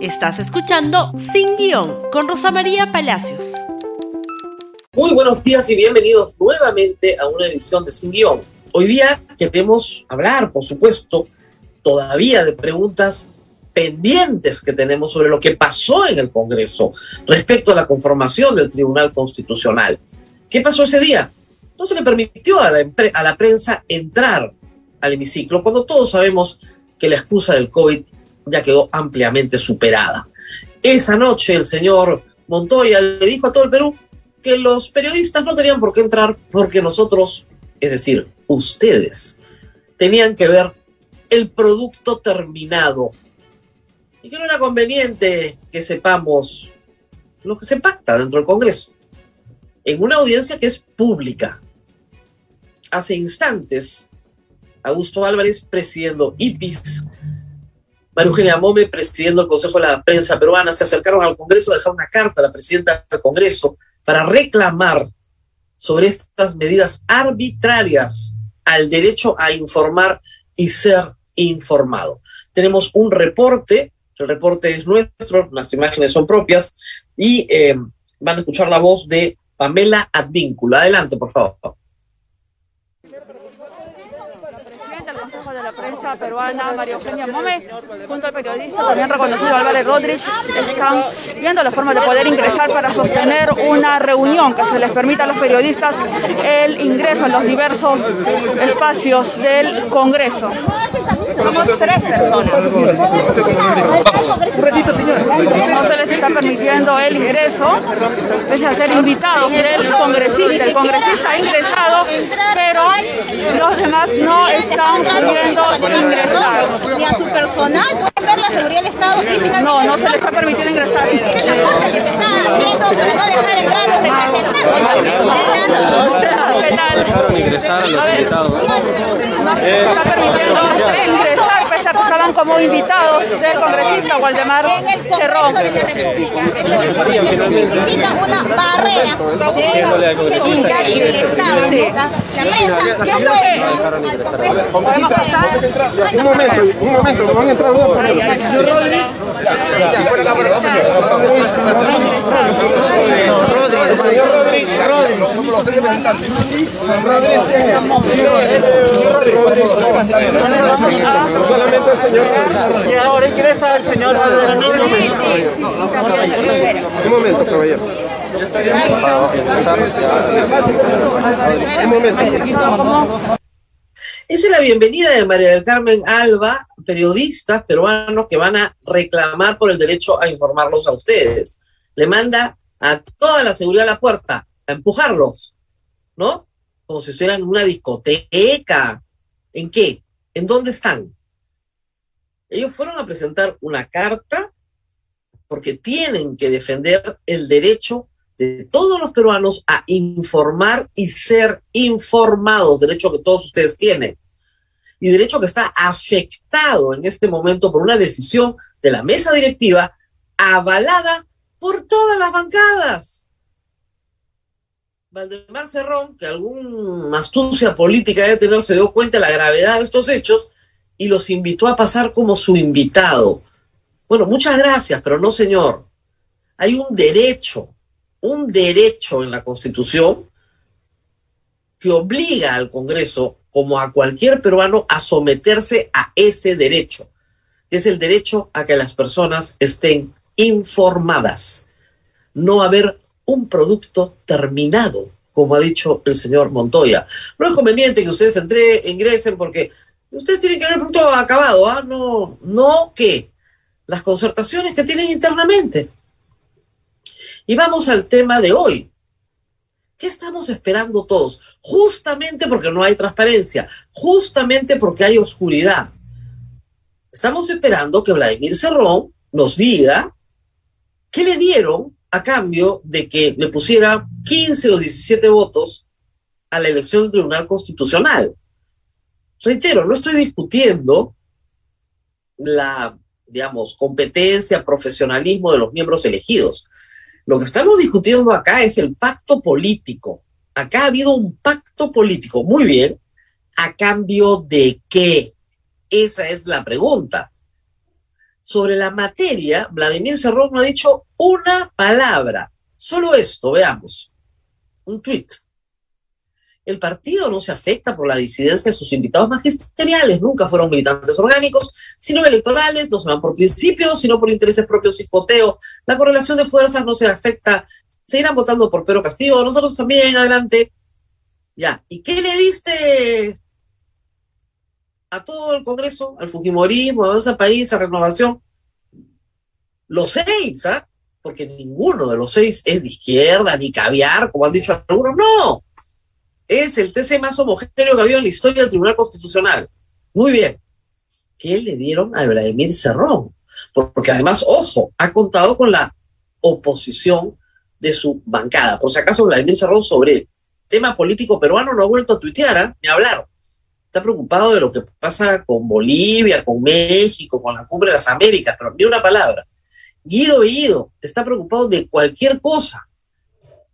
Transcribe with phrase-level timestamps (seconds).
[0.00, 3.54] Estás escuchando Sin Guión con Rosa María Palacios.
[4.92, 8.42] Muy buenos días y bienvenidos nuevamente a una edición de Sin Guión.
[8.70, 11.26] Hoy día queremos hablar, por supuesto,
[11.82, 13.28] todavía de preguntas
[13.72, 16.92] pendientes que tenemos sobre lo que pasó en el Congreso
[17.26, 19.98] respecto a la conformación del Tribunal Constitucional.
[20.48, 21.32] ¿Qué pasó ese día?
[21.76, 24.52] No se le permitió a la, a la prensa entrar
[25.00, 26.60] al hemiciclo cuando todos sabemos
[27.00, 28.04] que la excusa del COVID
[28.50, 30.28] ya quedó ampliamente superada.
[30.82, 33.96] Esa noche el señor Montoya le dijo a todo el Perú
[34.42, 37.46] que los periodistas no tenían por qué entrar porque nosotros,
[37.80, 39.40] es decir, ustedes,
[39.96, 40.72] tenían que ver
[41.30, 43.10] el producto terminado.
[44.22, 46.70] Y que no era conveniente que sepamos
[47.42, 48.92] lo que se pacta dentro del Congreso,
[49.84, 51.60] en una audiencia que es pública.
[52.90, 54.08] Hace instantes,
[54.82, 57.04] Augusto Álvarez, presidiendo IPIS,
[58.18, 61.76] María Eugenia Mome, presidiendo el Consejo de la Prensa Peruana, se acercaron al Congreso a
[61.76, 65.06] dejar una carta a la presidenta del Congreso para reclamar
[65.76, 68.34] sobre estas medidas arbitrarias
[68.64, 70.20] al derecho a informar
[70.56, 72.20] y ser informado.
[72.52, 76.74] Tenemos un reporte, el reporte es nuestro, las imágenes son propias,
[77.16, 77.76] y eh,
[78.18, 80.80] van a escuchar la voz de Pamela Advíncula.
[80.80, 81.77] Adelante, por favor.
[86.16, 87.66] Peruana, María Eugenia Mome,
[88.06, 90.24] junto al periodista también reconocido Álvarez Rodríguez,
[90.68, 91.04] están
[91.38, 95.26] viendo la forma de poder ingresar para sostener una reunión que se les permita a
[95.26, 95.94] los periodistas
[96.44, 98.00] el ingreso en los diversos
[98.60, 100.50] espacios del Congreso.
[101.42, 102.64] Somos tres personas.
[105.68, 107.80] No se les está permitiendo el ingreso,
[108.48, 110.64] pese a ser invitados del congresista.
[110.64, 112.06] El congresista ha ingresado,
[112.54, 112.82] pero
[113.58, 115.62] los demás no están pudiendo
[115.98, 116.64] ingresar.
[116.96, 119.22] Ni a su personal pueden ver la seguridad del Estado.
[119.62, 121.08] No, no se les está permitiendo ingresar.
[121.08, 124.78] Es la cosa que se está haciendo para no dejar entrar a los representantes.
[126.68, 126.96] Penal.
[127.38, 128.50] ingresar a los invitados.
[128.50, 130.60] No se les está permitiendo
[131.06, 131.57] ingresar,
[131.88, 134.64] pese a que estaban como invitados del congresista Waldemar
[135.16, 135.54] Cerrón.
[137.50, 139.16] Necesita una barrera
[139.54, 139.68] de.
[142.38, 144.62] La prensa no puede entrar al Congreso.
[144.72, 145.48] ¿Podemos pasar?
[146.12, 147.98] Un momento, un momento, me van a entrar dos.
[147.98, 149.06] Señor Rodríguez.
[153.54, 155.28] Rodríguez, señor Rodríguez, Rodríguez.
[155.48, 156.28] Los representantes.
[157.04, 157.82] Rodríguez, el señor.
[161.88, 164.14] Y ahora ingresa el señor
[167.04, 167.80] Un momento, caballero.
[171.84, 173.38] Un momento.
[174.28, 179.56] Esa es la bienvenida de María del Carmen Alba, periodistas peruanos que van a reclamar
[179.56, 181.58] por el derecho a informarlos a ustedes.
[181.94, 185.54] Le manda a toda la seguridad a la puerta, a empujarlos,
[186.16, 186.46] ¿no?
[186.84, 189.02] Como si estuvieran en una discoteca.
[189.54, 190.02] ¿En qué?
[190.34, 191.14] ¿En dónde están?
[192.48, 194.52] Ellos fueron a presentar una carta
[195.46, 202.80] porque tienen que defender el derecho de todos los peruanos a informar y ser informados,
[202.80, 204.16] derecho que todos ustedes tienen,
[205.00, 209.96] y derecho que está afectado en este momento por una decisión de la mesa directiva
[210.36, 211.26] avalada
[211.58, 213.26] por todas las bancadas.
[215.10, 219.84] Valdemar Cerrón, que alguna astucia política debe tener, se dio cuenta de la gravedad de
[219.84, 220.50] estos hechos
[220.98, 223.42] y los invitó a pasar como su invitado.
[224.06, 225.86] Bueno, muchas gracias, pero no, señor.
[226.58, 227.70] Hay un derecho
[228.20, 230.28] un derecho en la Constitución
[231.78, 237.08] que obliga al Congreso, como a cualquier peruano, a someterse a ese derecho,
[237.70, 241.66] que es el derecho a que las personas estén informadas,
[242.34, 247.06] no haber un producto terminado, como ha dicho el señor Montoya.
[247.38, 249.70] No es conveniente que ustedes entre, ingresen porque
[250.10, 251.82] ustedes tienen que ver el producto acabado, ¿ah?
[251.82, 253.30] No, no que
[253.86, 255.88] las concertaciones que tienen internamente.
[257.46, 258.90] Y vamos al tema de hoy.
[259.96, 261.58] ¿Qué estamos esperando todos?
[261.60, 265.90] Justamente porque no hay transparencia, justamente porque hay oscuridad.
[267.10, 270.14] Estamos esperando que Vladimir Cerrón nos diga
[271.10, 275.86] qué le dieron a cambio de que le pusiera 15 o 17 votos
[276.50, 278.34] a la elección del Tribunal Constitucional.
[279.42, 281.14] Reitero, no estoy discutiendo
[282.38, 286.66] la, digamos, competencia, profesionalismo de los miembros elegidos.
[287.26, 290.22] Lo que estamos discutiendo acá es el pacto político.
[290.54, 292.42] Acá ha habido un pacto político.
[292.42, 292.98] Muy bien.
[293.56, 295.34] ¿A cambio de qué?
[295.90, 297.30] Esa es la pregunta.
[298.48, 302.50] sobre la materia, Vladimir Cerrón no ha dicho una palabra.
[302.76, 304.10] Solo esto, veamos.
[304.86, 305.30] Un tuit.
[306.68, 311.18] El partido no se afecta por la disidencia de sus invitados magisteriales, nunca fueron militantes
[311.18, 315.56] orgánicos, sino electorales, no se van por principios, sino por intereses propios y poteo.
[315.86, 317.66] La correlación de fuerzas no se afecta,
[318.04, 320.70] seguirán votando por Pedro Castillo, nosotros también, adelante.
[321.56, 323.40] Ya, ¿y qué le diste
[325.08, 328.42] a todo el Congreso, al Fujimorismo, a ese país, a Renovación?
[329.86, 330.86] Los seis, ¿ah?
[331.22, 335.64] Porque ninguno de los seis es de izquierda, ni caviar, como han dicho algunos, no.
[336.48, 339.68] Es el TC más homogéneo que ha habido en la historia del Tribunal Constitucional.
[340.14, 340.58] Muy bien.
[341.38, 343.34] ¿Qué le dieron a Vladimir Cerrón?
[343.74, 345.94] Porque además, ojo, ha contado con la
[346.40, 347.36] oposición
[347.78, 348.78] de su bancada.
[348.78, 350.28] Por si acaso, Vladimir Cerrón sobre el
[350.68, 352.74] tema político peruano no ha vuelto a tuitear, ¿eh?
[352.82, 353.26] ni a hablar.
[353.86, 358.08] Está preocupado de lo que pasa con Bolivia, con México, con la cumbre de las
[358.08, 359.46] Américas, pero ni una palabra.
[360.02, 362.88] Guido Bellido está preocupado de cualquier cosa,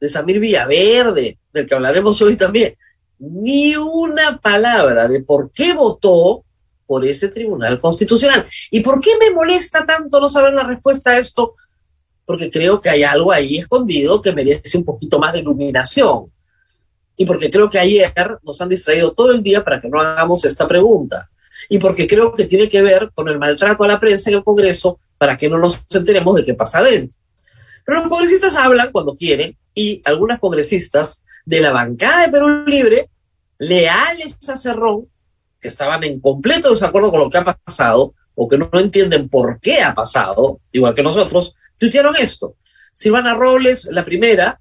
[0.01, 2.77] de Samir Villaverde, del que hablaremos hoy también.
[3.19, 6.45] Ni una palabra de por qué votó
[6.87, 8.45] por ese Tribunal Constitucional.
[8.71, 11.55] ¿Y por qué me molesta tanto no saber la respuesta a esto?
[12.27, 16.31] Porque creo que hay algo ahí escondido que merece un poquito más de iluminación.
[17.17, 18.13] Y porque creo que ayer
[18.43, 21.31] nos han distraído todo el día para que no hagamos esta pregunta.
[21.69, 24.45] Y porque creo que tiene que ver con el maltrato a la prensa en el
[24.45, 27.19] Congreso para que no nos enteremos de qué pasa adentro.
[27.87, 33.11] Pero los congresistas hablan cuando quieren y algunas congresistas de la bancada de Perú Libre,
[33.59, 35.09] leales a Cerrón,
[35.61, 39.61] que estaban en completo desacuerdo con lo que ha pasado o que no, entienden por
[39.61, 42.57] qué ha pasado, igual que nosotros, tuitearon esto.
[42.93, 44.61] Silvana Robles, la primera,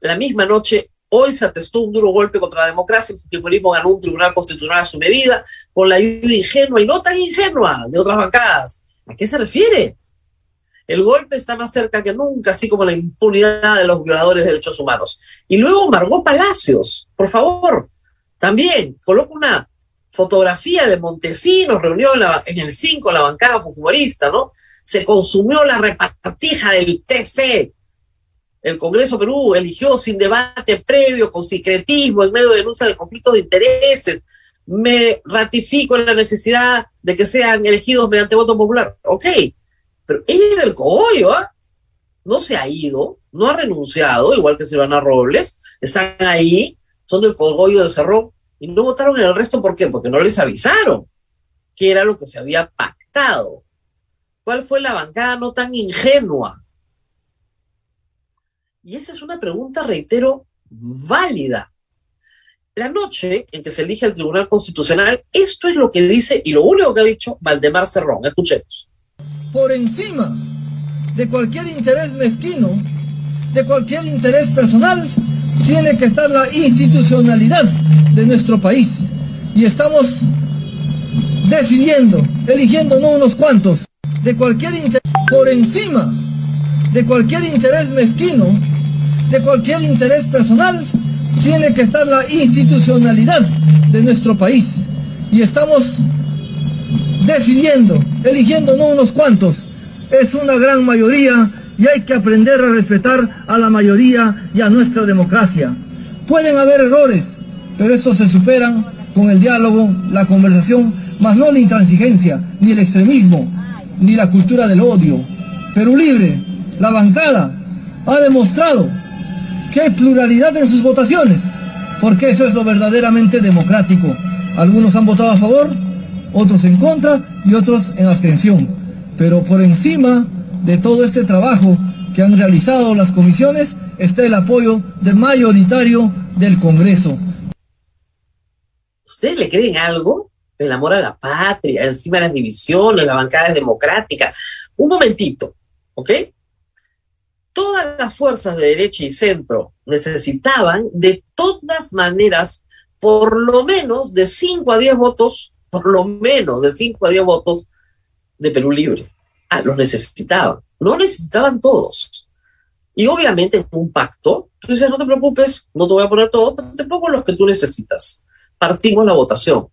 [0.00, 3.90] la misma noche, hoy se atestó un duro golpe contra la democracia, el fujimorismo ganó
[3.90, 7.98] un tribunal constitucional a su medida, con la ayuda ingenua y no tan ingenua de
[7.98, 8.82] otras bancadas.
[9.06, 9.96] ¿A qué se refiere?
[10.90, 14.50] El golpe está más cerca que nunca, así como la impunidad de los violadores de
[14.50, 15.20] derechos humanos.
[15.46, 17.88] Y luego Margot Palacios, por favor,
[18.38, 19.70] también coloca una
[20.10, 22.08] fotografía de Montesinos reunió
[22.44, 24.50] en, el 5 la bancada fujimorista, ¿no?
[24.82, 27.72] Se consumió la repartija del TC.
[28.60, 33.34] El Congreso Perú eligió sin debate previo, con secretismo, en medio de denuncia de conflictos
[33.34, 34.24] de intereses.
[34.66, 38.96] Me ratifico en la necesidad de que sean elegidos mediante voto popular.
[39.04, 39.26] Ok,
[40.10, 41.54] pero ella es del cogollo, ¿ah?
[42.24, 47.36] No se ha ido, no ha renunciado, igual que Silvana Robles, están ahí, son del
[47.36, 49.86] cogollo de Cerrón, y no votaron en el resto, ¿por qué?
[49.86, 51.08] Porque no les avisaron
[51.76, 53.62] que era lo que se había pactado.
[54.42, 56.60] ¿Cuál fue la bancada no tan ingenua?
[58.82, 61.72] Y esa es una pregunta, reitero, válida.
[62.74, 66.50] La noche en que se elige el Tribunal Constitucional, esto es lo que dice y
[66.50, 68.18] lo único que ha dicho Valdemar Cerrón.
[68.24, 68.89] Escuchemos
[69.52, 70.36] por encima
[71.16, 72.70] de cualquier interés mezquino,
[73.52, 75.08] de cualquier interés personal,
[75.66, 77.64] tiene que estar la institucionalidad
[78.14, 79.10] de nuestro país.
[79.54, 80.20] Y estamos
[81.48, 83.84] decidiendo, eligiendo no unos cuantos,
[84.22, 86.12] de cualquier interés, por encima
[86.92, 88.46] de cualquier interés mezquino,
[89.30, 90.84] de cualquier interés personal,
[91.42, 93.42] tiene que estar la institucionalidad
[93.90, 94.86] de nuestro país.
[95.32, 95.98] Y estamos
[97.32, 99.66] decidiendo, eligiendo no unos cuantos,
[100.10, 104.68] es una gran mayoría y hay que aprender a respetar a la mayoría y a
[104.68, 105.74] nuestra democracia.
[106.26, 107.38] Pueden haber errores,
[107.78, 108.84] pero estos se superan
[109.14, 113.50] con el diálogo, la conversación, más no la intransigencia, ni el extremismo,
[114.00, 115.24] ni la cultura del odio.
[115.74, 116.40] Perú Libre,
[116.78, 117.52] la bancada,
[118.06, 118.88] ha demostrado
[119.72, 121.40] que hay pluralidad en sus votaciones,
[122.00, 124.16] porque eso es lo verdaderamente democrático.
[124.56, 125.70] Algunos han votado a favor,
[126.32, 128.68] otros en contra y otros en abstención.
[129.16, 130.26] Pero por encima
[130.64, 131.76] de todo este trabajo
[132.14, 137.18] que han realizado las comisiones está el apoyo de mayoritario del Congreso.
[139.04, 140.30] ¿Ustedes le creen algo?
[140.58, 144.32] El amor a la patria, encima de las divisiones, la bancada democrática.
[144.76, 145.54] Un momentito,
[145.94, 146.10] ¿ok?
[147.52, 152.64] Todas las fuerzas de derecha y centro necesitaban de todas maneras
[153.00, 157.24] por lo menos de 5 a 10 votos por lo menos de 5 a 10
[157.24, 157.66] votos
[158.38, 159.10] de Perú Libre.
[159.48, 160.60] Ah, los necesitaban.
[160.78, 162.28] No necesitaban todos.
[162.94, 166.28] Y obviamente en un pacto, tú dices, no te preocupes, no te voy a poner
[166.28, 168.22] todo, pero te pongo los que tú necesitas.
[168.58, 169.68] Partimos la votación.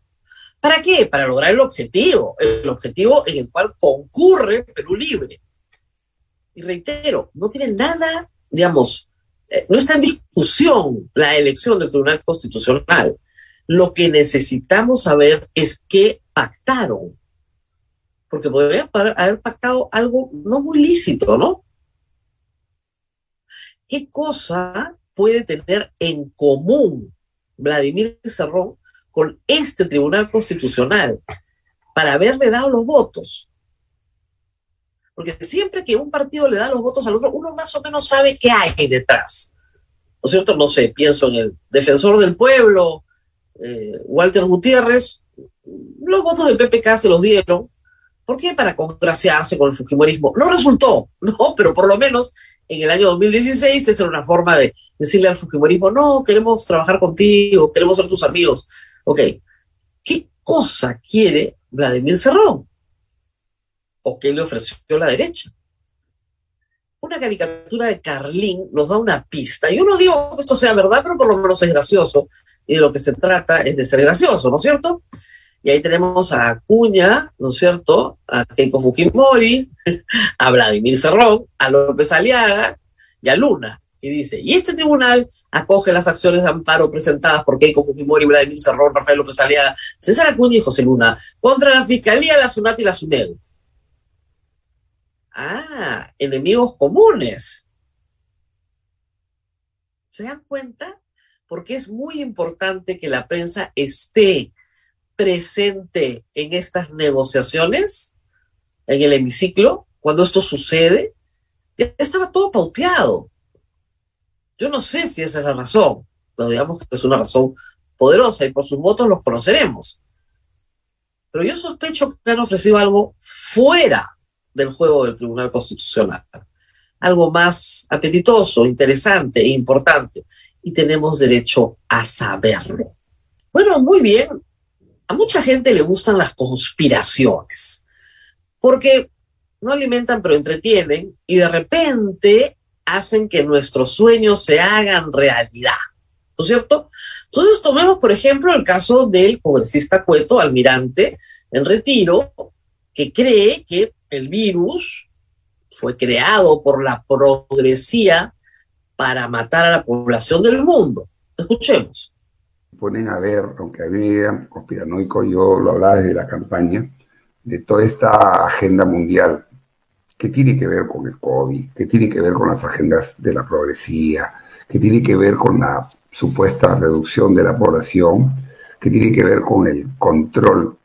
[0.59, 1.05] ¿Para qué?
[1.05, 5.41] Para lograr el objetivo, el objetivo en el cual concurre Perú Libre.
[6.55, 9.07] Y reitero, no tiene nada, digamos,
[9.49, 13.15] eh, no está en discusión la elección del Tribunal Constitucional.
[13.67, 17.17] Lo que necesitamos saber es qué pactaron.
[18.29, 21.63] porque podría haber pactado algo no muy lícito, ¿no?
[23.87, 27.13] ¿Qué cosa puede tener en común
[27.55, 28.77] Vladimir Cerrón
[29.11, 31.21] con este Tribunal Constitucional
[31.95, 33.49] para haberle dado los votos?
[35.15, 38.07] Porque siempre que un partido le da los votos al otro, uno más o menos
[38.07, 39.53] sabe qué hay detrás.
[40.21, 40.55] ¿No es cierto?
[40.57, 43.05] No sé, pienso en el defensor del pueblo,
[43.63, 45.21] eh, Walter Gutiérrez,
[46.03, 47.69] los votos del PPK se los dieron.
[48.25, 48.53] ¿Por qué?
[48.53, 50.33] Para congraciarse con el Fujimorismo.
[50.35, 51.53] No resultó, ¿no?
[51.55, 52.33] Pero por lo menos
[52.67, 56.99] en el año 2016 esa era una forma de decirle al Fujimorismo, no, queremos trabajar
[56.99, 58.67] contigo, queremos ser tus amigos.
[59.05, 59.19] Ok,
[60.03, 62.67] ¿qué cosa quiere Vladimir Cerrón?
[64.01, 65.49] ¿O qué le ofreció la derecha?
[66.99, 69.69] Una caricatura de Carlín nos da una pista.
[69.69, 72.27] Yo no digo que esto sea verdad, pero por lo menos es gracioso.
[72.67, 75.01] Y de lo que se trata es de ser gracioso, ¿no es cierto?
[75.63, 78.19] Y ahí tenemos a Acuña, ¿no es cierto?
[78.27, 79.71] A Keiko Fujimori,
[80.37, 82.77] a Vladimir Cerrón, a López Aliaga
[83.21, 83.81] y a Luna.
[83.99, 88.59] Y dice, y este tribunal acoge las acciones de amparo presentadas por Keiko Fujimori, Vladimir
[88.59, 92.83] Cerrón, Rafael López Aliaga, César Acuña y José Luna contra la Fiscalía, la SUNAT y
[92.83, 93.39] la SUNEDU.
[95.31, 97.67] Ah, enemigos comunes.
[100.09, 100.99] ¿Se dan cuenta?
[101.47, 104.51] Porque es muy importante que la prensa esté
[105.15, 108.15] presente en estas negociaciones,
[108.85, 111.13] en el hemiciclo, cuando esto sucede,
[111.77, 113.29] estaba todo pauteado.
[114.57, 117.55] Yo no sé si esa es la razón, pero digamos que es una razón
[117.97, 120.01] poderosa y por sus votos los conoceremos.
[121.31, 124.17] Pero yo sospecho que han ofrecido algo fuera
[124.53, 126.23] del juego del Tribunal Constitucional,
[126.99, 130.25] algo más apetitoso, interesante e importante,
[130.67, 132.97] y tenemos derecho a saberlo.
[133.53, 134.27] Bueno, muy bien,
[135.07, 137.85] a mucha gente le gustan las conspiraciones,
[138.59, 139.09] porque
[139.61, 145.79] no alimentan pero entretienen y de repente hacen que nuestros sueños se hagan realidad,
[146.37, 146.89] ¿no es cierto?
[147.31, 151.17] Entonces tomemos, por ejemplo, el caso del congresista Cueto, almirante
[151.49, 152.33] en retiro,
[152.93, 155.07] que cree que el virus
[155.71, 158.33] fue creado por la progresía
[158.97, 161.07] para matar a la población del mundo.
[161.37, 162.11] Escuchemos.
[162.77, 166.89] Ponen a ver, aunque había conspiranoico, yo lo hablaba desde la campaña,
[167.43, 169.45] de toda esta agenda mundial.
[170.17, 173.33] Que tiene que ver con el COVID, que tiene que ver con las agendas de
[173.35, 174.33] la progresía,
[174.67, 178.31] que tiene que ver con la supuesta reducción de la población,
[178.81, 180.75] que tiene que ver con el control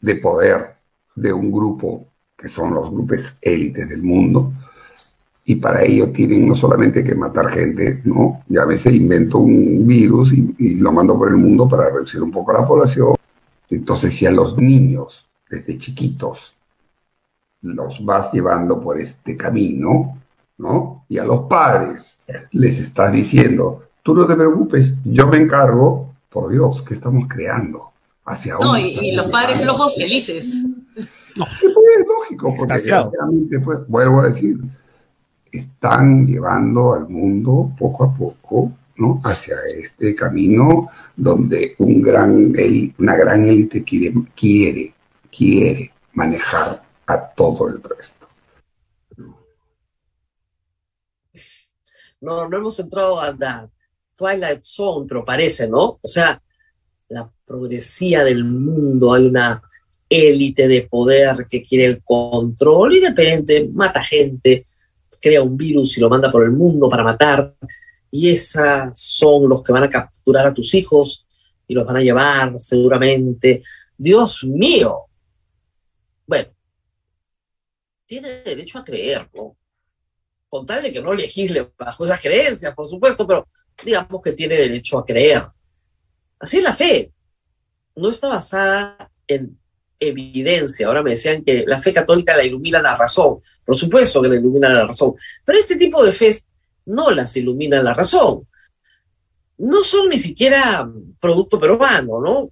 [0.00, 0.72] de poder
[1.14, 4.52] de un grupo que son los grupos élites del mundo,
[5.44, 8.42] y para ello tienen no solamente que matar gente, ¿no?
[8.48, 12.30] Ya a veces invento un virus y, lo mando por el mundo para reducir un
[12.30, 13.14] poco la población.
[13.68, 16.54] Entonces, si a los niños, desde chiquitos,
[17.62, 20.18] los vas llevando por este camino,
[20.58, 21.04] ¿no?
[21.08, 22.20] Y a los padres
[22.52, 27.90] les estás diciendo, tú no te preocupes, yo me encargo, por Dios, ¿qué estamos creando?
[28.24, 30.64] Hacia no, y, los padres flojos felices.
[31.34, 31.46] No.
[31.46, 34.58] Sí, pues es lógico, porque desgraciadamente, pues, vuelvo a decir,
[35.52, 39.20] están llevando al mundo poco a poco ¿no?
[39.24, 42.52] hacia este camino donde un gran,
[42.98, 44.94] una gran élite quiere, quiere,
[45.30, 48.28] quiere manejar a todo el resto.
[52.20, 53.68] No, no hemos entrado a la
[54.14, 55.98] Twilight Zone, pero parece, ¿no?
[56.00, 56.40] O sea,
[57.08, 59.62] la progresía del mundo, hay una
[60.08, 64.64] élite de poder que quiere el control y depende, mata gente,
[65.22, 67.54] crea un virus y lo manda por el mundo para matar,
[68.10, 71.26] y esas son los que van a capturar a tus hijos
[71.66, 73.62] y los van a llevar seguramente.
[73.96, 75.06] Dios mío.
[76.26, 76.50] Bueno,
[78.04, 79.56] tiene derecho a creerlo,
[80.48, 83.46] con tal de que no legisle bajo esas creencias, por supuesto, pero
[83.82, 85.44] digamos que tiene derecho a creer.
[86.38, 87.12] Así la fe.
[87.94, 89.58] No está basada en
[90.08, 90.86] evidencia.
[90.86, 93.38] Ahora me decían que la fe católica la ilumina la razón.
[93.64, 95.14] Por supuesto que la ilumina la razón.
[95.44, 96.36] Pero este tipo de fe
[96.86, 98.46] no las ilumina la razón.
[99.58, 100.90] No son ni siquiera
[101.20, 102.50] producto peruano, ¿no?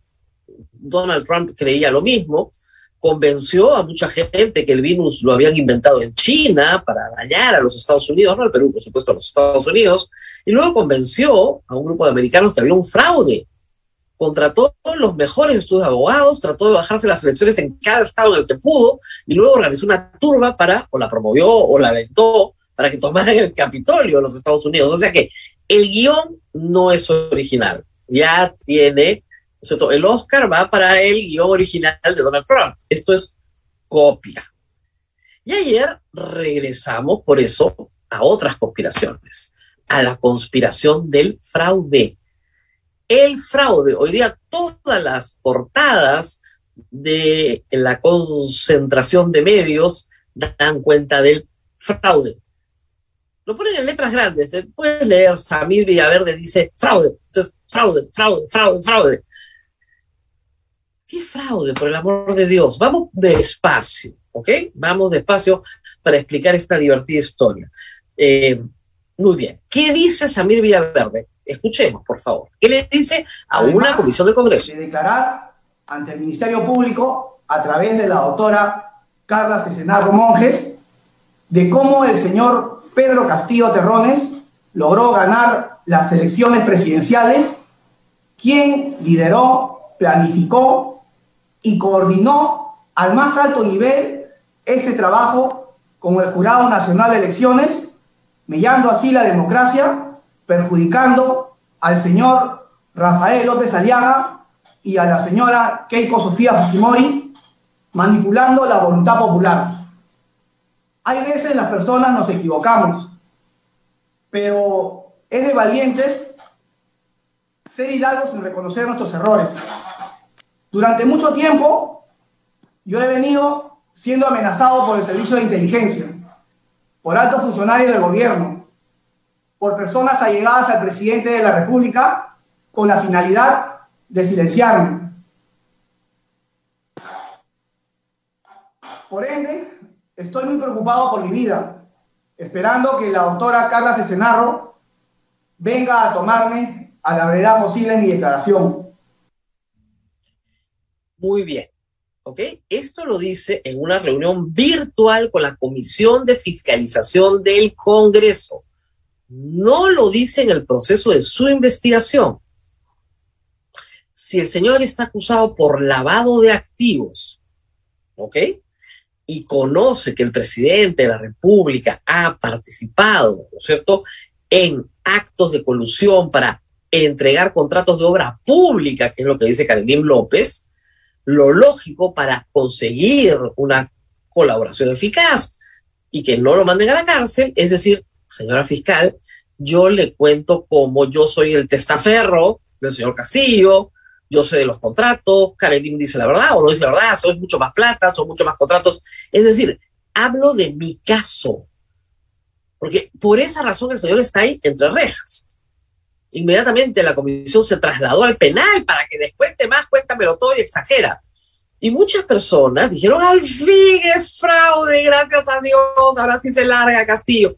[0.73, 2.51] Donald Trump creía lo mismo,
[2.99, 7.61] convenció a mucha gente que el virus lo habían inventado en China para dañar a
[7.61, 10.11] los Estados Unidos, no al Perú, por supuesto, a los Estados Unidos,
[10.45, 13.47] y luego convenció a un grupo de americanos que había un fraude
[14.21, 18.47] contrató los mejores de abogados, trató de bajarse las elecciones en cada estado en el
[18.47, 22.91] que pudo y luego organizó una turba para, o la promovió o la alentó para
[22.91, 24.93] que tomaran el Capitolio de los Estados Unidos.
[24.93, 25.31] O sea que
[25.67, 29.25] el guion no es original, ya tiene,
[29.91, 32.77] el Oscar va para el guion original de Donald Trump.
[32.91, 33.39] Esto es
[33.89, 34.45] copia.
[35.47, 39.55] Y ayer regresamos por eso a otras conspiraciones,
[39.89, 42.19] a la conspiración del fraude.
[43.11, 46.41] El fraude, hoy día todas las portadas
[46.93, 52.37] de la concentración de medios dan cuenta del fraude.
[53.45, 54.53] Lo ponen en letras grandes.
[54.77, 57.19] Puedes leer, Samir Villaverde dice fraude.
[57.27, 59.25] Entonces, fraude, fraude, fraude, fraude.
[61.05, 62.79] ¿Qué fraude, por el amor de Dios?
[62.79, 64.49] Vamos despacio, ¿ok?
[64.75, 65.65] Vamos despacio
[66.01, 67.69] para explicar esta divertida historia.
[68.17, 68.63] Eh,
[69.17, 69.61] muy bien.
[69.69, 71.27] ¿Qué dice Samir Villaverde?
[71.51, 72.49] Escuchemos, por favor.
[72.61, 74.73] ¿Qué le dice a una comisión del Congreso?
[74.73, 75.53] De declarar
[75.87, 78.93] ante el Ministerio Público, a través de la doctora
[79.27, 80.77] Carla Cesenarro Monjes,
[81.49, 84.31] de cómo el señor Pedro Castillo Terrones
[84.75, 87.57] logró ganar las elecciones presidenciales,
[88.41, 91.03] quien lideró, planificó
[91.63, 94.27] y coordinó al más alto nivel
[94.65, 97.91] ese trabajo con el Jurado Nacional de Elecciones,
[98.47, 100.10] mellando así la democracia,
[100.51, 104.41] perjudicando al señor Rafael López Aliaga
[104.83, 107.33] y a la señora Keiko Sofía Fujimori
[107.93, 109.71] manipulando la voluntad popular.
[111.05, 113.13] Hay veces las personas nos equivocamos,
[114.29, 116.35] pero es de valientes
[117.73, 119.57] ser hidalgos sin reconocer nuestros errores.
[120.73, 122.07] Durante mucho tiempo
[122.85, 126.07] yo he venido siendo amenazado por el servicio de inteligencia,
[127.03, 128.60] por altos funcionarios del gobierno,
[129.61, 132.35] por personas allegadas al presidente de la República
[132.73, 135.13] con la finalidad de silenciarme.
[139.11, 139.79] Por ende,
[140.17, 141.85] estoy muy preocupado por mi vida,
[142.39, 144.79] esperando que la doctora Carla Cesenarro
[145.59, 148.89] venga a tomarme a la verdad posible en mi declaración.
[151.19, 151.67] Muy bien.
[152.23, 152.41] ¿Ok?
[152.71, 158.65] Esto lo dice en una reunión virtual con la Comisión de Fiscalización del Congreso.
[159.31, 162.39] No lo dice en el proceso de su investigación
[164.13, 167.41] si el señor está acusado por lavado de activos,
[168.17, 168.37] ¿ok?
[169.25, 174.03] Y conoce que el presidente de la República ha participado, ¿no es cierto?,
[174.51, 179.67] en actos de colusión para entregar contratos de obra pública, que es lo que dice
[179.67, 180.69] Karelim López,
[181.25, 183.93] lo lógico para conseguir una
[184.29, 185.59] colaboración eficaz
[186.11, 189.17] y que no lo manden a la cárcel, es decir, señora fiscal,
[189.59, 193.93] yo le cuento cómo yo soy el testaferro del señor Castillo,
[194.31, 197.41] yo sé de los contratos, Karelim dice la verdad o no dice la verdad, son
[197.41, 199.03] mucho más plata, son mucho más contratos.
[199.33, 199.79] Es decir,
[200.15, 201.67] hablo de mi caso,
[202.79, 205.45] porque por esa razón el señor está ahí entre rejas.
[206.31, 211.21] Inmediatamente la comisión se trasladó al penal para que descuente más, cuéntamelo todo y exagera.
[211.81, 217.05] Y muchas personas dijeron, al fin es fraude, gracias a Dios, ahora sí se larga
[217.05, 217.57] Castillo.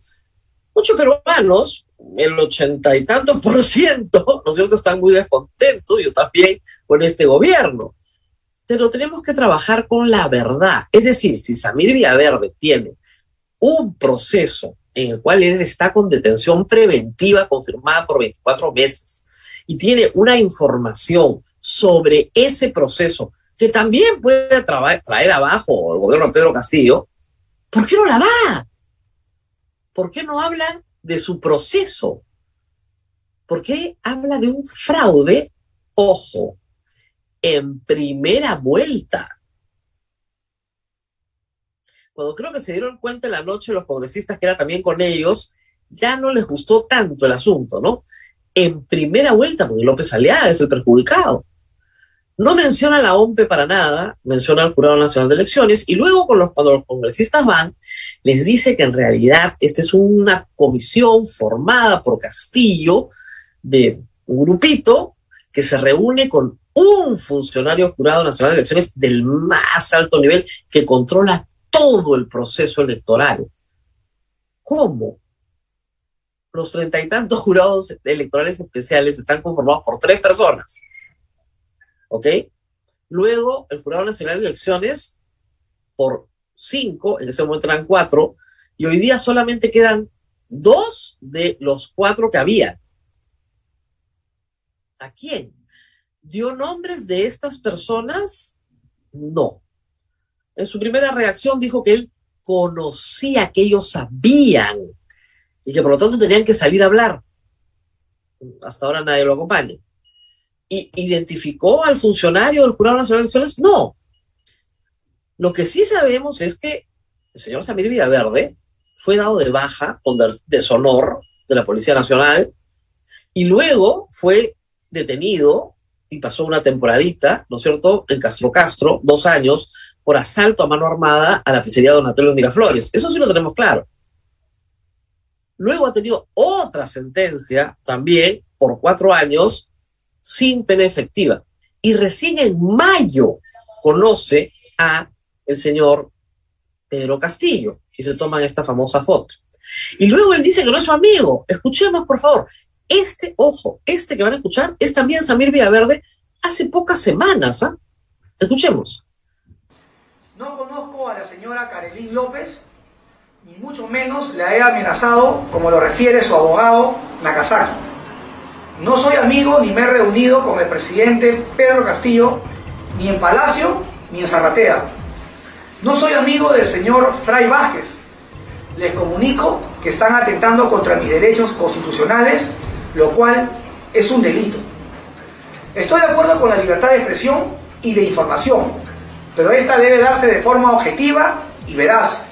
[0.75, 6.13] Muchos peruanos el ochenta y tanto por ciento, ¿no es cierto?, están muy descontentos, yo
[6.13, 7.95] también, con este gobierno.
[8.67, 10.85] Pero tenemos que trabajar con la verdad.
[10.91, 12.95] Es decir, si Samir Villaverde tiene
[13.59, 19.27] un proceso en el cual él está con detención preventiva confirmada por 24 meses
[19.67, 26.33] y tiene una información sobre ese proceso que también puede traer abajo el gobierno de
[26.33, 27.09] Pedro Castillo,
[27.71, 28.67] ¿por qué no la da?
[29.93, 32.23] ¿Por qué no hablan de su proceso.
[33.47, 35.53] Porque habla de un fraude,
[35.95, 36.59] ojo,
[37.43, 39.41] en primera vuelta.
[42.15, 45.01] Cuando creo que se dieron cuenta en la noche los congresistas que era también con
[45.01, 45.53] ellos,
[45.91, 48.05] ya no les gustó tanto el asunto, ¿no?
[48.55, 51.45] En primera vuelta, porque López Aliaga es el perjudicado.
[52.39, 56.39] No menciona la OMPE para nada, menciona al Jurado Nacional de Elecciones y luego con
[56.39, 57.77] los, cuando los congresistas van,
[58.23, 63.11] les dice que en realidad esta es una comisión formada por Castillo
[63.63, 65.15] de un grupito
[65.53, 70.87] que se reúne con un funcionario Jurado Nacional de Elecciones del más alto nivel que
[70.87, 73.47] controla todo el proceso electoral.
[74.63, 75.19] ¿Cómo?
[76.55, 80.81] Los treinta y tantos jurados electorales especiales están conformados por tres personas
[82.13, 82.27] ¿ok?
[83.09, 85.19] Luego, el Jurado Nacional de Elecciones,
[85.97, 88.37] por cinco, en ese momento eran cuatro,
[88.77, 90.11] y hoy día solamente quedan
[90.49, 92.79] dos de los cuatro que había.
[94.99, 95.55] ¿A quién?
[96.21, 98.59] ¿Dio nombres de estas personas?
[99.13, 99.63] No.
[100.55, 104.79] En su primera reacción dijo que él conocía que ellos sabían
[105.65, 107.23] y que por lo tanto tenían que salir a hablar.
[108.61, 109.77] Hasta ahora nadie lo acompaña
[110.95, 113.59] identificó al funcionario del Jurado Nacional de Elecciones?
[113.59, 113.97] No.
[115.39, 116.87] Lo que sí sabemos es que
[117.35, 118.57] el señor Samir Villaverde
[118.97, 122.53] fue dado de baja con deshonor de la Policía Nacional
[123.35, 124.57] y luego fue
[124.91, 125.75] detenido
[126.09, 129.73] y pasó una temporadita, ¿no es cierto?, en Castro Castro, dos años,
[130.05, 132.91] por asalto a mano armada a la pizzería Donatello Miraflores.
[132.93, 133.89] Eso sí lo tenemos claro.
[135.57, 139.71] Luego ha tenido otra sentencia también por cuatro años
[140.23, 141.43] sin pena efectiva.
[141.83, 143.41] Y recién en mayo
[143.83, 145.11] conoce a
[145.45, 146.11] el señor
[146.89, 149.35] Pedro Castillo y se toman esta famosa foto.
[149.99, 151.45] Y luego él dice que no es su amigo.
[151.49, 152.47] Escuchemos, por favor.
[152.89, 156.03] Este, ojo, este que van a escuchar es también Samir Villaverde
[156.43, 157.63] hace pocas semanas.
[157.63, 157.77] ¿ah?
[158.39, 159.05] Escuchemos.
[160.37, 162.63] No conozco a la señora Carolín López,
[163.45, 167.92] ni mucho menos la he amenazado, como lo refiere su abogado Nakazaki.
[168.83, 172.41] No soy amigo ni me he reunido con el presidente Pedro Castillo,
[172.99, 174.83] ni en Palacio ni en Zarratea.
[175.83, 177.87] No soy amigo del señor Fray Vázquez.
[178.77, 182.51] Les comunico que están atentando contra mis derechos constitucionales,
[182.95, 183.49] lo cual
[183.93, 184.59] es un delito.
[185.77, 187.45] Estoy de acuerdo con la libertad de expresión
[187.83, 188.73] y de información,
[189.37, 191.37] pero esta debe darse de forma objetiva
[191.69, 192.23] y veraz,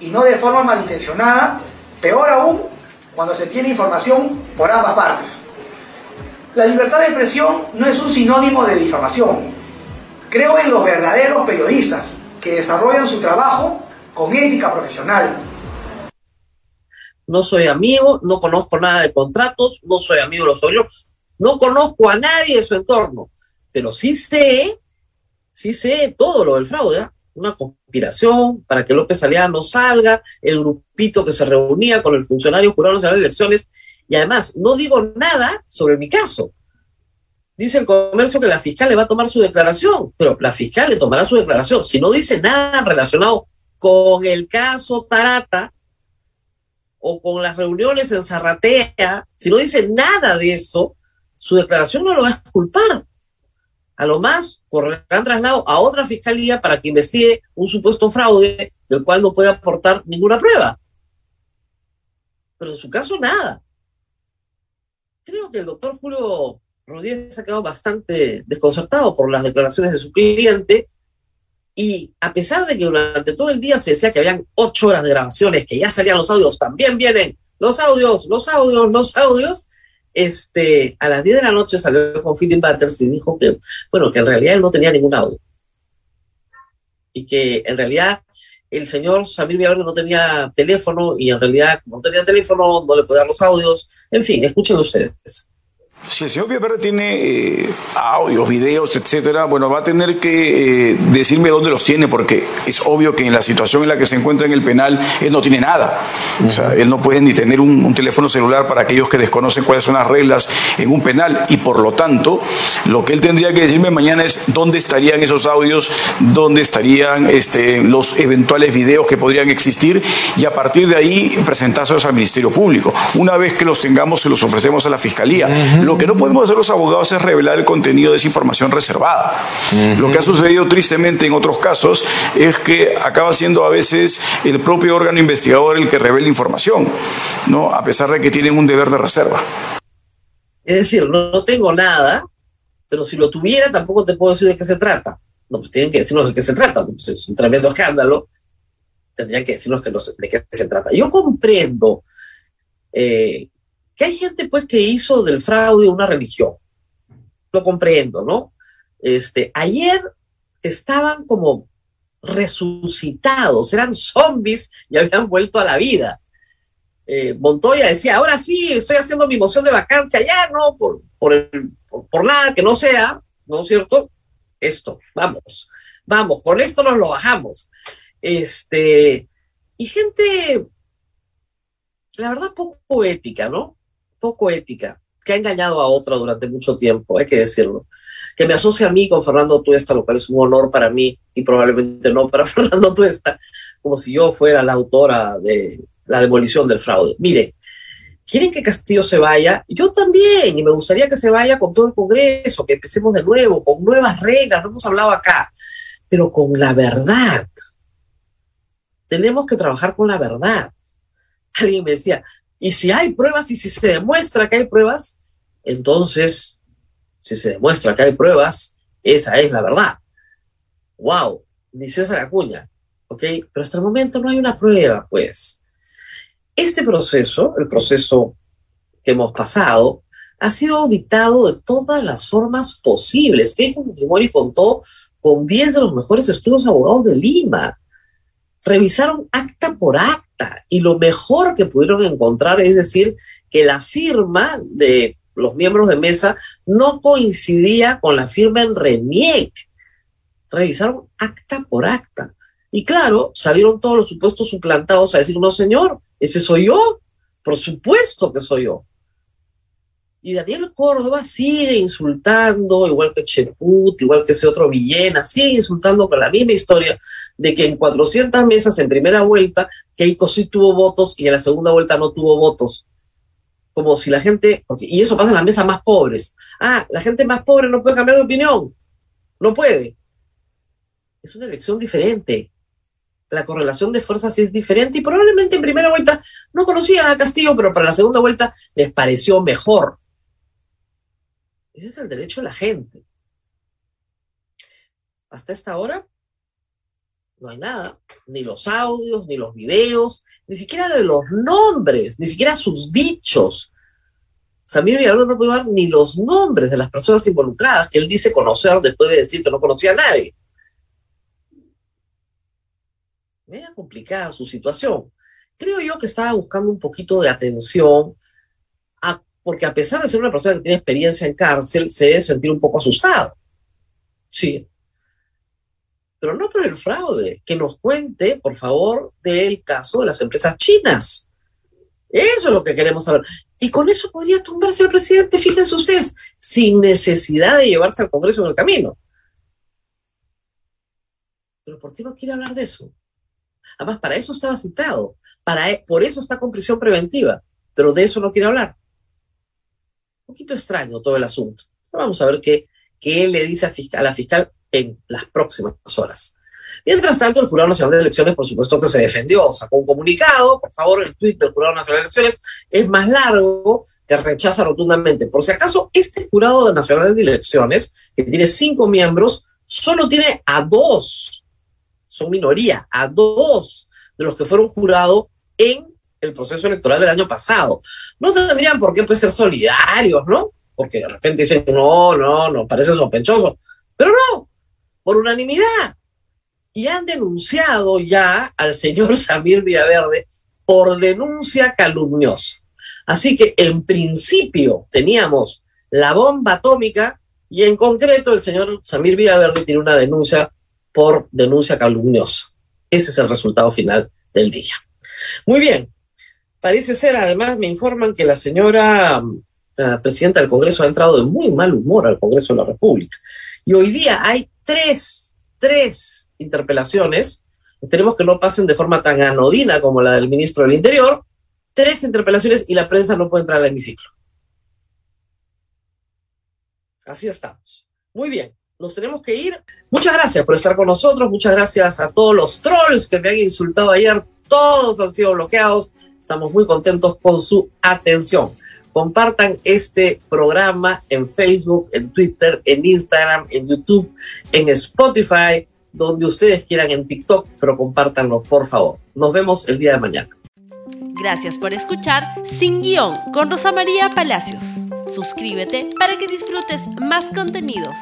[0.00, 1.60] y no de forma malintencionada,
[2.00, 2.62] peor aún
[3.14, 5.49] cuando se tiene información por ambas partes.
[6.56, 9.52] La libertad de expresión no es un sinónimo de difamación.
[10.28, 12.04] Creo en los verdaderos periodistas
[12.40, 15.36] que desarrollan su trabajo con ética profesional.
[17.28, 21.06] No soy amigo, no conozco nada de contratos, no soy amigo de los obreros,
[21.38, 23.30] no conozco a nadie de su entorno,
[23.70, 24.80] pero sí sé,
[25.52, 26.98] sí sé todo lo del fraude.
[26.98, 27.12] ¿ah?
[27.34, 32.24] Una conspiración para que López Aliaga no salga, el grupito que se reunía con el
[32.24, 33.68] funcionario jurado de las elecciones,
[34.10, 36.52] y además no digo nada sobre mi caso.
[37.56, 40.90] Dice el comercio que la fiscal le va a tomar su declaración, pero la fiscal
[40.90, 41.84] le tomará su declaración.
[41.84, 43.46] Si no dice nada relacionado
[43.78, 45.72] con el caso Tarata
[46.98, 50.96] o con las reuniones en Zarratea, si no dice nada de eso,
[51.38, 53.06] su declaración no lo va a exculpar.
[53.94, 59.04] A lo más correrán traslado a otra fiscalía para que investigue un supuesto fraude del
[59.04, 60.80] cual no puede aportar ninguna prueba.
[62.58, 63.62] Pero en su caso, nada.
[65.24, 70.12] Creo que el doctor Julio Rodríguez ha quedado bastante desconcertado por las declaraciones de su
[70.12, 70.86] cliente
[71.74, 75.02] y a pesar de que durante todo el día se decía que habían ocho horas
[75.02, 79.68] de grabaciones, que ya salían los audios, también vienen los audios, los audios, los audios,
[80.12, 83.58] este, a las 10 de la noche salió con Philip Butters y dijo que,
[83.92, 85.38] bueno, que en realidad él no tenía ningún audio.
[87.12, 88.22] Y que en realidad
[88.70, 93.04] el señor Samir Villaverde no tenía teléfono y en realidad no tenía teléfono, no le
[93.04, 93.88] podía dar los audios.
[94.10, 95.49] En fin, escuchen ustedes.
[96.08, 100.96] Si el señor Villaverde tiene eh, audios, videos, etcétera, bueno, va a tener que eh,
[101.12, 104.16] decirme dónde los tiene, porque es obvio que en la situación en la que se
[104.16, 106.00] encuentra en el penal, él no tiene nada.
[106.44, 109.84] O sea, él no puede ni tener un, teléfono celular para aquellos que desconocen cuáles
[109.84, 111.44] son las reglas en un penal.
[111.48, 112.40] Y por lo tanto,
[112.86, 117.82] lo que él tendría que decirme mañana es dónde estarían esos audios, dónde estarían este,
[117.82, 120.02] los eventuales videos que podrían existir,
[120.36, 122.92] y a partir de ahí presentárselos al Ministerio Público.
[123.14, 125.48] Una vez que los tengamos, se los ofrecemos a la Fiscalía.
[125.90, 129.34] Lo que no podemos hacer los abogados es revelar el contenido de esa información reservada.
[129.98, 132.04] Lo que ha sucedido tristemente en otros casos
[132.36, 136.86] es que acaba siendo a veces el propio órgano investigador el que revela información,
[137.48, 137.74] ¿no?
[137.74, 139.42] a pesar de que tienen un deber de reserva.
[140.64, 142.24] Es decir, no, tengo nada,
[142.88, 145.18] pero si lo tuviera tampoco te puedo decir de qué se trata.
[145.48, 148.28] No, pues tienen que decirnos de qué se trata, pues es un tremendo escándalo.
[149.16, 150.92] Tendrían que decirnos de qué se trata.
[150.92, 152.04] Yo comprendo
[152.92, 153.48] eh,
[154.00, 156.54] que hay gente pues que hizo del fraude una religión.
[157.52, 158.54] Lo comprendo, ¿no?
[158.98, 160.00] Este, ayer
[160.62, 161.68] estaban como
[162.22, 166.18] resucitados, eran zombies y habían vuelto a la vida.
[167.06, 172.24] Eh, Montoya decía, ahora sí, estoy haciendo mi moción de vacancia, ya no, por, por,
[172.24, 174.10] nada que no sea, ¿no es cierto?
[174.58, 175.68] Esto, vamos,
[176.06, 177.68] vamos, con esto nos lo bajamos.
[178.22, 179.28] Este,
[179.76, 180.68] y gente,
[182.16, 183.76] la verdad, poco ética, ¿no?
[184.20, 187.86] Poco ética, que ha engañado a otra durante mucho tiempo, hay que decirlo.
[188.36, 191.18] Que me asocia a mí con Fernando Tuesta, lo cual es un honor para mí
[191.34, 193.38] y probablemente no para Fernando Tuesta,
[193.82, 197.16] como si yo fuera la autora de la demolición del fraude.
[197.18, 197.54] Mire,
[198.26, 201.88] quieren que Castillo se vaya, yo también, y me gustaría que se vaya con todo
[201.88, 205.52] el Congreso, que empecemos de nuevo, con nuevas reglas, no hemos hablado acá,
[206.08, 207.48] pero con la verdad.
[209.08, 210.70] Tenemos que trabajar con la verdad.
[211.54, 212.22] Alguien me decía,
[212.60, 215.18] y si hay pruebas y si se demuestra que hay pruebas,
[215.64, 216.62] entonces,
[217.20, 219.98] si se demuestra que hay pruebas, esa es la verdad.
[220.96, 221.42] ¡Wow!
[221.72, 222.68] ni César Acuña,
[223.08, 223.20] ¿ok?
[223.20, 225.62] Pero hasta el momento no hay una prueba, pues.
[226.56, 228.36] Este proceso, el proceso
[229.02, 230.02] que hemos pasado,
[230.38, 233.54] ha sido auditado de todas las formas posibles.
[233.54, 234.82] Que Fujimori contó
[235.20, 237.78] con 10 de los mejores estudios abogados de Lima.
[238.64, 240.29] Revisaron acta por acta
[240.68, 243.16] y lo mejor que pudieron encontrar es decir
[243.50, 249.52] que la firma de los miembros de mesa no coincidía con la firma en RENIEC.
[250.50, 252.34] Revisaron acta por acta.
[252.70, 257.00] Y claro, salieron todos los supuestos suplantados a decir, no señor, ese soy yo.
[257.42, 258.84] Por supuesto que soy yo.
[260.22, 266.08] Y Daniel Córdoba sigue insultando, igual que Cheput, igual que ese otro Villena, sigue insultando
[266.08, 266.98] con la misma historia
[267.38, 271.38] de que en 400 mesas en primera vuelta, Keiko sí tuvo votos y en la
[271.38, 272.86] segunda vuelta no tuvo votos.
[273.72, 276.36] Como si la gente, y eso pasa en las mesas más pobres.
[276.60, 278.74] Ah, la gente más pobre no puede cambiar de opinión.
[279.38, 279.96] No puede.
[281.22, 282.50] Es una elección diferente
[283.30, 287.56] la correlación de fuerzas es diferente y probablemente en primera vuelta no conocían a Castillo,
[287.56, 289.99] pero para la segunda vuelta les pareció mejor.
[291.72, 293.04] Ese es el derecho de la gente.
[295.28, 296.06] Hasta esta hora
[297.40, 302.26] no hay nada, ni los audios, ni los videos, ni siquiera de los nombres, ni
[302.26, 303.72] siquiera sus dichos.
[304.64, 308.30] Samir Villalobos no puede dar ni los nombres de las personas involucradas que él dice
[308.30, 310.34] conocer después de decir que no conocía a nadie.
[313.46, 315.10] Media complicada su situación.
[315.56, 318.14] Creo yo que estaba buscando un poquito de atención
[319.50, 322.52] porque a pesar de ser una persona que tiene experiencia en cárcel, se debe sentir
[322.52, 323.36] un poco asustado.
[324.28, 324.64] Sí.
[326.20, 327.42] Pero no por el fraude.
[327.44, 331.26] Que nos cuente, por favor, del caso de las empresas chinas.
[332.08, 333.22] Eso es lo que queremos saber.
[333.58, 338.42] Y con eso podría tumbarse el presidente, fíjense ustedes, sin necesidad de llevarse al Congreso
[338.42, 338.96] en el camino.
[341.64, 342.92] Pero ¿por qué no quiere hablar de eso?
[343.78, 345.16] Además, para eso estaba citado.
[345.42, 347.42] Para, e, por eso está con prisión preventiva.
[347.74, 348.76] Pero de eso no quiere hablar
[350.30, 351.64] poquito extraño todo el asunto.
[351.92, 352.66] Vamos a ver qué,
[352.98, 356.36] qué le dice a, la fiscal en las próximas horas.
[356.86, 360.60] Mientras tanto, el Jurado Nacional de Elecciones, por supuesto que se defendió, sacó un comunicado,
[360.60, 362.40] por favor, el tuit del Jurado Nacional de Elecciones
[362.70, 365.26] es más largo, que rechaza rotundamente.
[365.26, 370.62] Por si acaso, este Jurado Nacional de Elecciones, que tiene cinco miembros, solo tiene a
[370.62, 371.44] dos,
[372.06, 373.88] son minoría, a dos
[374.18, 375.86] de los que fueron jurados en
[376.20, 377.80] el proceso electoral del año pasado.
[378.18, 380.52] No tendrían por qué pues, ser solidarios, ¿no?
[380.74, 383.58] Porque de repente dicen, no, no, no, parece sospechoso.
[383.96, 384.48] Pero no,
[385.02, 385.96] por unanimidad.
[386.72, 390.26] Y han denunciado ya al señor Samir Villaverde
[390.64, 392.58] por denuncia calumniosa.
[393.06, 399.64] Así que en principio teníamos la bomba atómica y en concreto el señor Samir Villaverde
[399.64, 400.50] tiene una denuncia
[400.92, 402.52] por denuncia calumniosa.
[402.88, 404.74] Ese es el resultado final del día.
[405.46, 405.92] Muy bien,
[406.60, 409.22] Parece ser, además, me informan que la señora
[410.02, 413.16] presidenta del Congreso ha entrado de muy mal humor al Congreso de la República.
[413.64, 417.44] Y hoy día hay tres, tres interpelaciones,
[417.80, 421.24] esperemos que no pasen de forma tan anodina como la del ministro del Interior,
[421.72, 424.10] tres interpelaciones y la prensa no puede entrar al hemiciclo.
[427.06, 427.88] Así estamos.
[428.12, 429.62] Muy bien, nos tenemos que ir.
[429.90, 433.38] Muchas gracias por estar con nosotros, muchas gracias a todos los trolls que me han
[433.38, 435.94] insultado ayer, todos han sido bloqueados
[436.30, 438.52] Estamos muy contentos con su atención.
[438.92, 444.14] Compartan este programa en Facebook, en Twitter, en Instagram, en YouTube,
[444.52, 448.98] en Spotify, donde ustedes quieran, en TikTok, pero compártanlo, por favor.
[449.12, 450.28] Nos vemos el día de mañana.
[451.20, 452.22] Gracias por escuchar
[452.60, 454.62] Sin Guión con Rosa María Palacios.
[455.12, 457.96] Suscríbete para que disfrutes más contenidos.